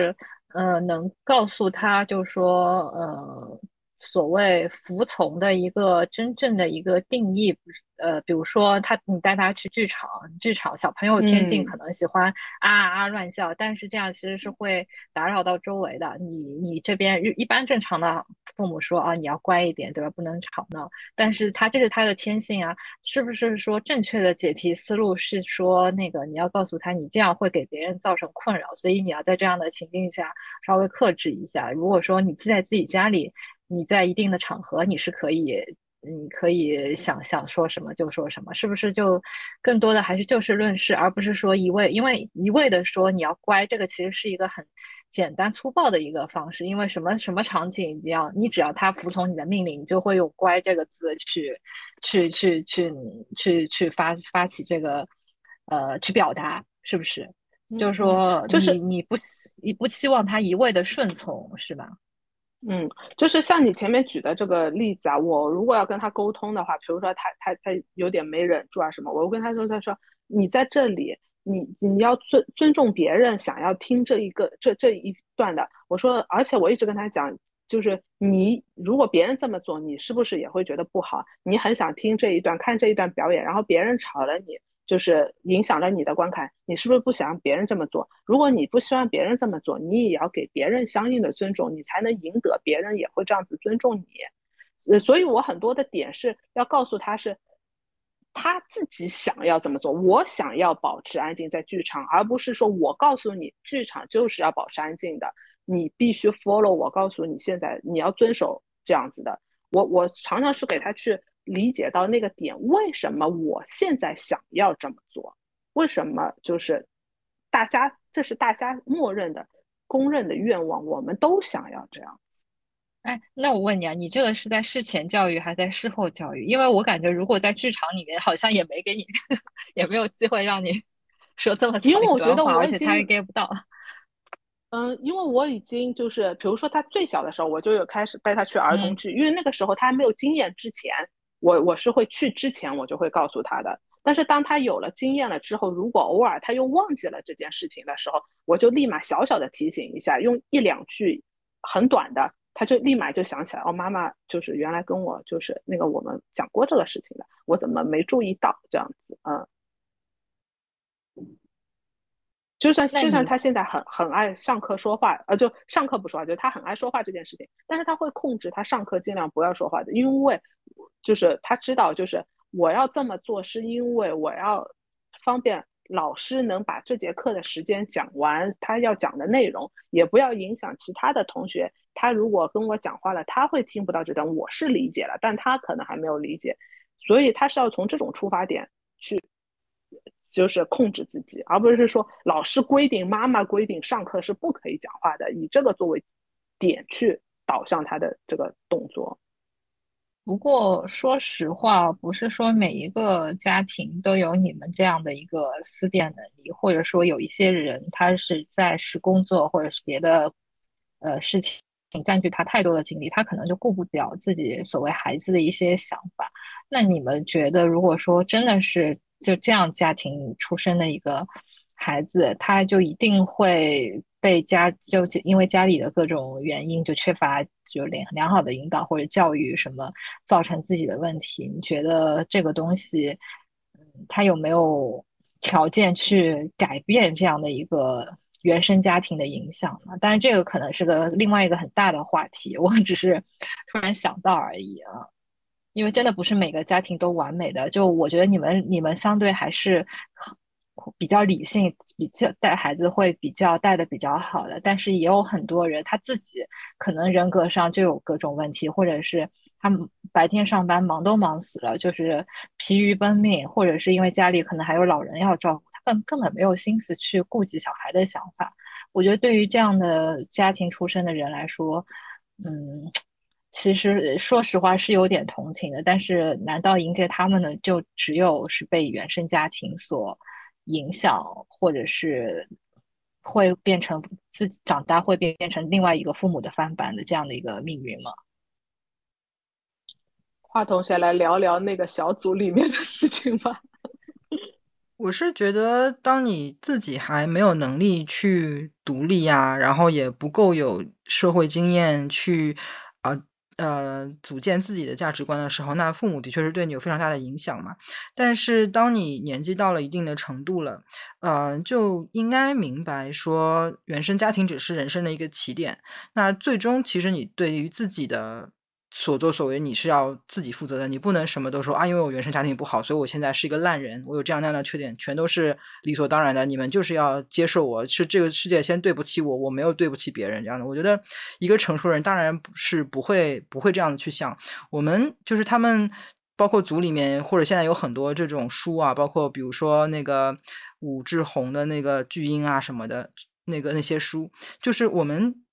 [0.53, 3.61] 呃，能告诉他，就说，呃，
[3.99, 7.57] 所谓服从的一个真正的一个定义，
[7.97, 10.09] 呃，比如说他，你带他去剧场，
[10.41, 16.17] 剧场小朋友天性嗯可能喜欢啊啊啊乱叫，但是这样其实是会打扰到周围的。
[16.21, 18.25] 你你这边一般正常的
[18.57, 20.11] 父母说啊，你要乖一点，对吧？
[20.11, 20.89] 不能吵闹。
[21.17, 30.33] 但是他这是他的天性啊，是不是说正确的解题思路是说那个你要告诉他，你这样会给别人造成困扰，所以你要在这样的情境下
[30.65, 31.73] 稍微克制一下。
[31.73, 33.33] 如果说你自在自己家里，
[33.69, 35.63] 你在一定的场合你是可以，
[36.01, 39.23] 你可以想想说什么就说什么，是不是就
[39.63, 44.67] 更多的还是就事论事，而不是说一味因为一味的说你要乖，这个其实是一个很。
[45.11, 51.59] 简单粗暴的一个方式，因为什么什么场景，你要你只要他服从你的命令，你就会用“乖”这个字去，
[52.03, 52.93] 去去去
[53.35, 55.09] 去去发发起这个，
[55.65, 57.27] 呃，去表达，是不是？
[57.79, 59.25] 就是说，就是你你不希
[59.63, 61.89] 你不期望他一味的顺从，是吧？
[62.67, 71.19] 嗯，就是像你前面举的这个例子啊，我如果要跟他沟通的话，比如说他他他有点没忍住啊什么，我跟他说，他说你在这里。
[71.51, 77.35] 你你要尊尊重别人想要听这一个这这一段的，我说，而且我一直跟他讲，
[77.69, 81.25] 就是你如果别人这么做，你是不是也会觉得不好？
[81.43, 88.09] 你很想听这一段，看这一段表演，然后别人吵了你，就是影响了你的观看，你是不是不想让别人这么做？
[88.25, 94.07] 如果你不希望别人这么做，你也要给别人相应的尊重，你才能赢得别人也会这样子尊重你。
[94.91, 97.37] 呃，所以我很多的点是要告诉他是，
[98.33, 99.93] 他自己想要怎么做。
[99.93, 105.35] 我想要保持安静在剧场，而不是说我告诉你剧场就是要保持安静的，
[105.67, 109.39] 你必须 follow 我告诉你现在你要遵守这样子的。
[109.71, 115.37] 我我常常是给他去理解到那个点，为什么我现在想要这么做？
[115.73, 116.87] 为什么就是
[117.51, 119.47] 大家这是大家默认的、
[119.87, 122.21] 公认的愿望，我们都想要这样。
[123.03, 126.45] 哎，那我问你啊，你这个是在事前教育还是在事后教育？
[126.45, 129.07] 因为我感觉如果在剧场里面，好像也没给你，
[129.75, 130.83] 也没有机会让你
[131.37, 133.49] 说这么因为我觉得我而且他也 get 不到。
[134.71, 140.93] 嗯，因为我已经就是，比如说他最小的时候，我就有开始带他去儿童剧，因为那个时候他还没有经验之前，
[141.41, 143.81] 我我是会去之前我就会告诉他的。
[144.03, 151.23] 但是当他有了经验了之后，如果偶尔他又忘记了这件事情的时候，我就立马小小的提醒一下，用一两句
[151.63, 159.47] 很短的，他就立马就想起来，哦，妈妈就是原来跟我就是那个我们讲过这个事情的，我怎么没注意到这样子，嗯。
[162.59, 170.41] 就算就算他现在很很爱上课说话，呃，就上课不说话，就他很爱说话这件事情，但是他会控制他上课尽量不要说话的，因为
[171.03, 174.67] 就是他知道，就是我要这么做是因为我要
[175.25, 181.73] 方便老师能把这节课的时间讲完他要讲的内容，也不要影响其他的同学。
[181.95, 186.57] 他如果跟我讲话了，他会听不到这段，我是理解了，但他可能还没有理解，
[187.07, 188.69] 所以他是要从这种出发点
[188.99, 189.23] 去。
[190.31, 196.03] 就是控制自己，而不是说老师规定、妈妈规定上课是不可以讲话的，以这个作为
[196.59, 199.19] 点去导向他的这个动作。
[200.25, 210.31] 不过说实话，不是说每一个家庭都有你们这样的一个思辨能力，或者说有一些人他是在是工作或者是别的
[210.99, 211.63] 呃事情
[212.05, 216.31] 占据他太多的精力，他可能就顾不了自己所谓孩子的一些想法。
[216.69, 218.99] 那你们觉得，如果说真的是？
[219.21, 221.27] 就这样家庭出生的一个
[221.75, 229.93] 孩子，他就一定会被家就因为家里的各种原因，就缺乏就良良好的引导或者教育什么，
[230.27, 231.47] 造成自己的问题。
[231.49, 233.17] 你觉得这个东西，
[233.79, 235.05] 嗯，他有没有
[235.41, 239.97] 条件去改变这样的一个原生家庭的影响呢？
[240.01, 243.23] 当然，这个可能是个另外一个很大的话题，我只是
[243.71, 245.07] 突然想到而已啊。
[245.79, 249.87] 因为真的不是每个家庭都完美的，就我觉得你们你们相对还是
[250.99, 254.61] 比较理性，比较带孩子会比较带的比较好的。
[254.61, 256.41] 但是也有很多人他自己
[256.79, 259.29] 可能人格上就有各种问题，或者是
[259.61, 259.71] 他
[260.13, 268.53] 白天上班忙都忙死了，就是疲于奔命，或者是因为家里可能还有老人要照顾，他根根本没有心思去顾及小孩的想法。
[268.91, 271.87] 我觉得对于这样的家庭出身的人来说，
[272.45, 272.91] 嗯。
[273.51, 280.17] 其实说实话是有点同情的，但是难道迎接他们的就只有是被原生家庭所
[280.65, 282.47] 影响，或者是
[283.23, 284.03] 会变成
[284.35, 288.13] 自己长大会变变成另外一个父母的翻版的这样的一个命运吗？
[290.43, 293.63] 华同学来聊聊那个小组里面的事情吧。
[294.99, 302.57] 我是觉得，当你自己还没有能力去独立呀，然后也不够有社会经验去
[303.01, 303.13] 啊。
[303.13, 303.23] 呃，
[303.59, 307.77] 呃组建自己的价值观的时候，那父母的确是对你有非常大的影响嘛。
[308.15, 310.83] 但是，当你年纪到了一定的程度了，
[311.21, 315.79] 呃，就应该明白说，原生家庭只是人生的一个起点。
[316.15, 318.51] 那最终，其实你对于自己的。
[318.91, 326.47] 所作所为你是要自己负责的，你不能什么都说啊，因为我原生家庭不好，所以我现在是一个烂人，我有这样那样的缺点，全都是理所当然的。
[326.47, 330.67] 你们就是要接受我，是这个世界先对不起我，我没有对不起别人这样的。
[330.67, 331.01] 我觉得
[331.39, 334.37] 一个成熟人当然是不会不会这样子去想。
[334.71, 335.91] 我们就是他们，
[336.35, 340.39] 包括组里面或者现在有很多这种书啊，包括比如说那个
[340.81, 343.11] 武志红的那个巨婴啊什么的，
[343.45, 345.45] 那个那些书，就是我们。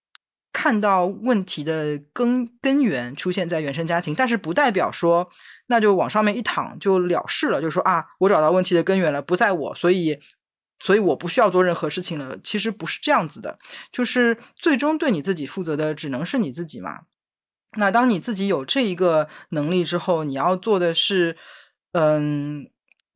[0.58, 5.30] 看到问题的根根源出现在原生家庭，但是不代表说
[5.68, 10.18] 那就往上面一躺就了事了，就说啊，我找到问题的根源了，不在我，所以
[10.80, 12.38] 所以我不需要做任何事情了。
[12.42, 13.60] 其实不是这样子的，
[13.92, 17.02] 就是最终对你自己负责的只能是你自己嘛。
[17.78, 21.36] 那当你自己有这一个能力之后，你要做的是，
[21.92, 22.70] 嗯。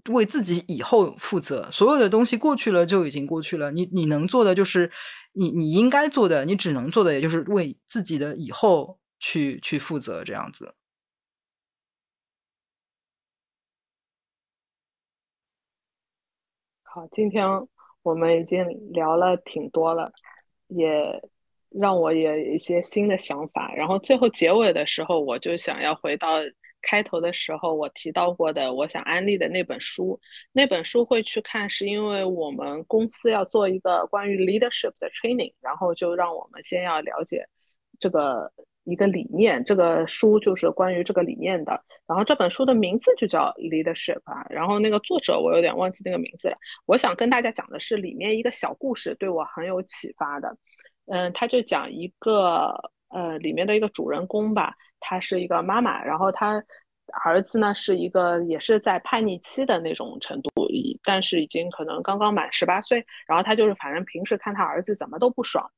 [0.07, 3.71] 为自己以后负责，所有的东西过去了就已经过去了。
[3.71, 4.91] 你你能做的就是
[5.33, 10.73] 你你应该做的，你只能做的也就是为自己的以后去去负责，这样子。
[16.83, 17.45] 好，今天
[18.01, 20.11] 我们已经聊了挺多了，
[20.67, 21.21] 也
[21.69, 23.71] 让我也有一些新的想法。
[23.75, 26.39] 然后最后结尾的时候，我就想要回到
[26.81, 30.19] 开头的时候我提到过的，我想安利的那本书。
[30.51, 37.47] 那本书会去看，是因为我们公司要做一个关于 leadership 的 training，然后就让我们先要了解
[37.99, 38.51] 这个。
[38.85, 41.83] 一个理念，这个书就是关于这个理念的。
[42.07, 44.43] 然后这本书的名字就叫 Leadership 啊。
[44.49, 46.57] 然后那个作者我有点忘记那个名字了。
[46.87, 50.57] 我想跟大家讲的是里面一个小故事，对我很有启发的。
[51.05, 56.63] 嗯，他就讲一个呃里面的一个主人公吧，他是一个妈妈，然后他
[57.23, 60.49] 儿子呢是一个也是在叛逆期的那种程度，
[61.03, 63.05] 但是已经可能刚刚满十八岁。
[63.27, 65.69] 然后他就是反正平时看他儿子怎么都不爽。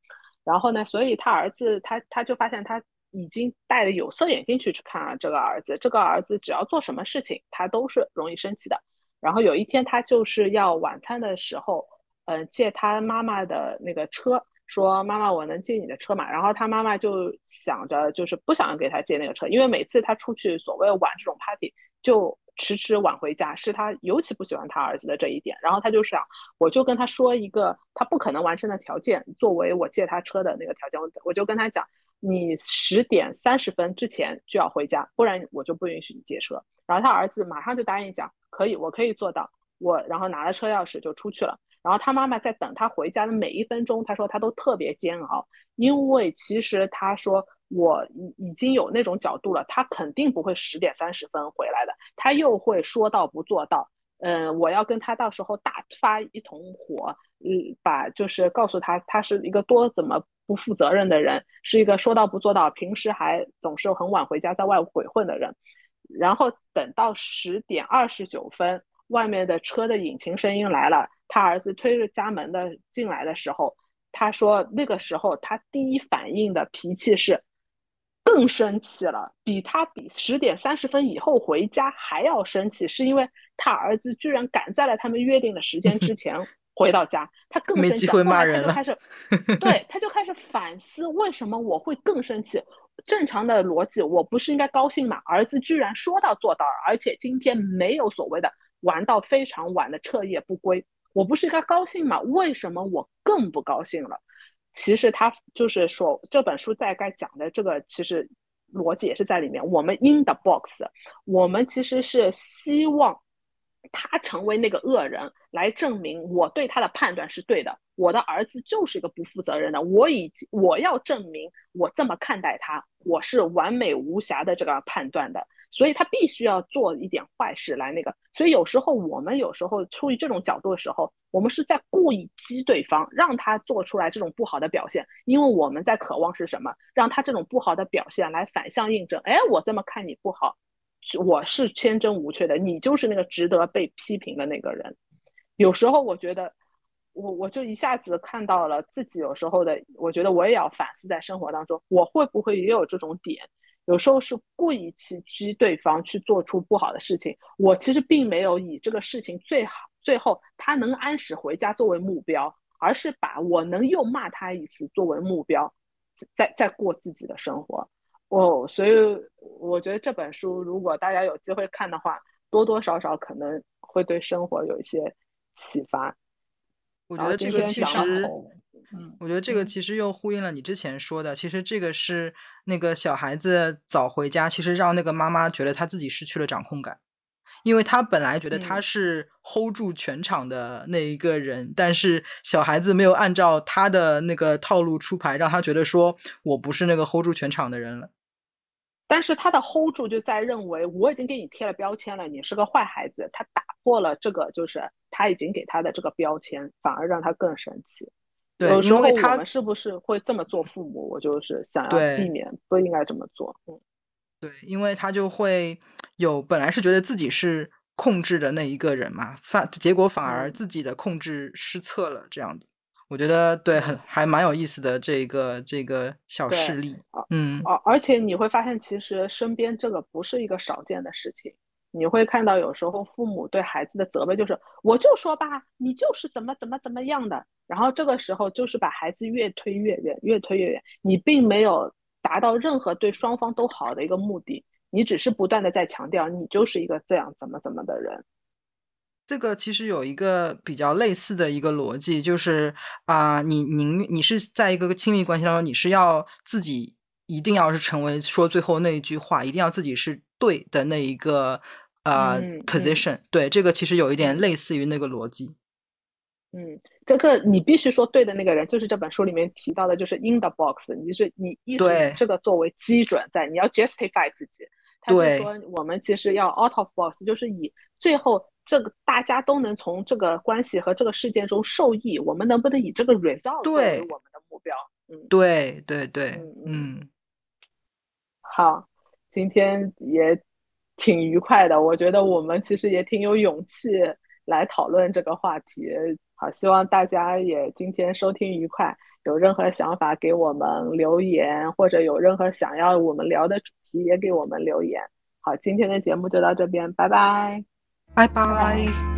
[0.43, 2.81] 然后呢，所以他儿子他他就发现他。
[3.13, 8.81] 已经戴了有色眼镜去去看这个儿子，这个儿子只要做什么事情，他都是容易生气的。
[9.19, 11.85] 然后有一天，他就是要晚餐的时候，
[12.23, 14.41] 嗯，借他妈妈的那个车，
[14.71, 16.31] 说妈妈，我能借你的车嘛？
[16.31, 25.57] 然后他妈妈就想着，就是不想给他借那个车，因为每次他出去所谓玩这种 party，就迟迟晚回家，是他尤其不喜欢他儿子的这一点。
[25.61, 26.23] 然后他就想，
[26.57, 31.85] 我就跟他说一个他不可能完成的条件，作为我借他车的那个条件，我就跟他讲。
[32.23, 36.63] 你十点三十分之前就要回家，不然我就不允许你借车。
[36.85, 39.49] 然后他儿子马上就答应讲，可以，我可以做到。
[39.79, 41.57] 我然后拿了车钥匙就出去了。
[41.81, 53.89] 然后他妈妈在等他回家的每一分钟，他说他都特别煎熬，因为其实他说我已已经有那种角度了，他肯定不会十点三十分回来的，他又会说到不做到。
[54.19, 60.23] 嗯，我要跟他到时候大发一通火，嗯，把就是告诉他他是一个多怎么。
[60.47, 65.55] 不负责任的人是一个说到不做到，平时还总是很晚回家，在外鬼混的人。
[66.09, 73.75] 然后等到十点二十九分，外面的车的引擎声音来了，他儿子推着家门的进来的时候，
[74.11, 77.43] 他说那个时候他第一反应的脾气是
[78.23, 86.35] 更生气了，比他比十点三十分以后回家还要生气，是因为他儿子居然赶在了他们约定的时间之前。
[86.73, 88.97] 回到家，他更生气，后来他就开始，
[89.59, 92.63] 对， 他就开始反思，为什么我会更生气？
[93.05, 95.21] 正常的逻辑，我不是应该高兴吗？
[95.25, 98.49] 儿子居然说到做到了，而且今天没有所谓的
[98.81, 102.19] 玩到非常晚的彻夜不归，我不是应该高兴吗？
[102.21, 104.19] 为什么我更不高兴了？
[104.73, 108.29] 其实他就是说，这本书大概讲的这个，其实
[108.73, 109.65] 逻辑也是在里面。
[109.65, 110.83] 我们 in the box，
[111.25, 113.19] 我们其实是希望。
[113.91, 117.79] 他成为那个恶人，来证明我对他的判断是对的。
[117.95, 125.47] 我的儿子就是一个不负责任的，我已经我要证明我这么看待他，我是完美无瑕的这个判断的。
[125.71, 128.15] 所以他必须要做一点坏事来那个。
[128.33, 136.75] 所以有时候我们有时候出于这种角度的时候，我们是在故意激对方，让他做出来这种不好的表现，因为我们在渴望是什么？
[136.93, 139.19] 让他这种不好的表现来反向印证。
[139.23, 140.57] 哎，我这么看你不好。
[141.19, 144.95] 我是天真无缺的，你就是那个值得被批评的那个人。
[145.55, 146.53] 有时候我觉得，
[147.13, 153.49] 我我就一下子看到了自己有时候的，我觉得我也要反思在生活当中，我会不会也有这种点？
[153.85, 165.73] 有时候是故意去激对方去做出不好的事情，我其实并没有以这个事情最好最后他能按时回家作为目标，而是把我能又骂他一次作为目标，
[166.35, 167.89] 再再过自己的生活。
[168.29, 168.91] 哦，所以
[169.59, 172.19] 我觉得这本书如果大家有机会看的话，
[172.49, 175.15] 多多少少可能会对生活有一些
[175.55, 176.15] 启发。
[177.07, 177.97] 我觉得这个其实，
[178.93, 182.33] 嗯，我觉得这个其实又呼应了你之前说的，其实这个是
[182.65, 186.99] 那个小孩子早回家，其实让那个妈妈觉得他自己失去了掌控感。
[187.63, 198.09] 因为他本来觉得他是 hold 住全场的那一个人，但是小孩子没有按照他的那个套路出牌，让他觉得说我不是那个 hold 住全场的人了。
[199.07, 203.29] 但是他的 hold 住就在认为我已经给你贴了标签了，你是个坏孩子。
[203.31, 204.81] 他打破了这个，就是
[205.11, 208.09] 他已经给他的这个标签，反而让他更生气。
[208.61, 210.61] 对，有时候我们是不是会这么做？
[210.61, 213.55] 父母，我就是想要避免，不应该这么做。
[213.65, 213.79] 嗯。
[214.39, 215.79] 对，因为他就会
[216.17, 222.71] 有本来是觉得自己是控制的那一个人嘛，反结果反而自己的控制失策了，这样子，
[223.09, 226.95] 我觉得对，很还蛮有意思的这个这个小事例，
[227.29, 231.53] 嗯，而而且你会发现，其实身边这个不是一个少见的事情，
[231.91, 241.93] 你会看到有时候父母对孩子的责备就是，我就说吧，你就是怎么怎么怎么样的，然后这个时候就是把孩子越推越远，越推越远，你并没有。
[242.23, 248.23] 达到任何对双方都好的一个目的，你只是不断的在强调你就是一个这样怎么怎么的人。
[249.25, 252.75] 这个其实有一个比较类似的一个逻辑，就是
[253.05, 261.59] 啊，你宁你是在一个亲密关系当中，你是要自己一定要是成为说最后那一句话，一定要自己是对的那一个
[262.03, 263.19] 呃 position。
[263.29, 265.55] 对，这个其实有一点类似于那个逻辑。
[266.53, 271.85] 嗯，这个你必须说对的那个人，就是这本书里面提到的，就是 in the box，你是你一直
[272.17, 274.65] 这个作为基准在，你要 justify 自己。
[274.99, 284.75] 他就说我们其实要 out of box，就是以最后这个大家都能从这个关系和这个事件中受益，我们能不能以这个 result 作为我们的目标？
[285.07, 286.31] 嗯，对对对，
[286.65, 287.09] 嗯。
[288.41, 288.87] 好，
[289.31, 290.39] 今天也
[291.01, 293.89] 挺愉快的，我觉得我们其实也挺有勇气
[294.45, 295.89] 来讨论这个话题。
[296.35, 298.95] 好，希望大家也今天收听愉快。
[299.23, 305.01] 有任何想法给我们留言，或者有任何想要我们聊的主题也给我们留言。
[305.41, 307.63] 好，今天的节目就到这边，拜拜，
[308.13, 309.10] 拜拜。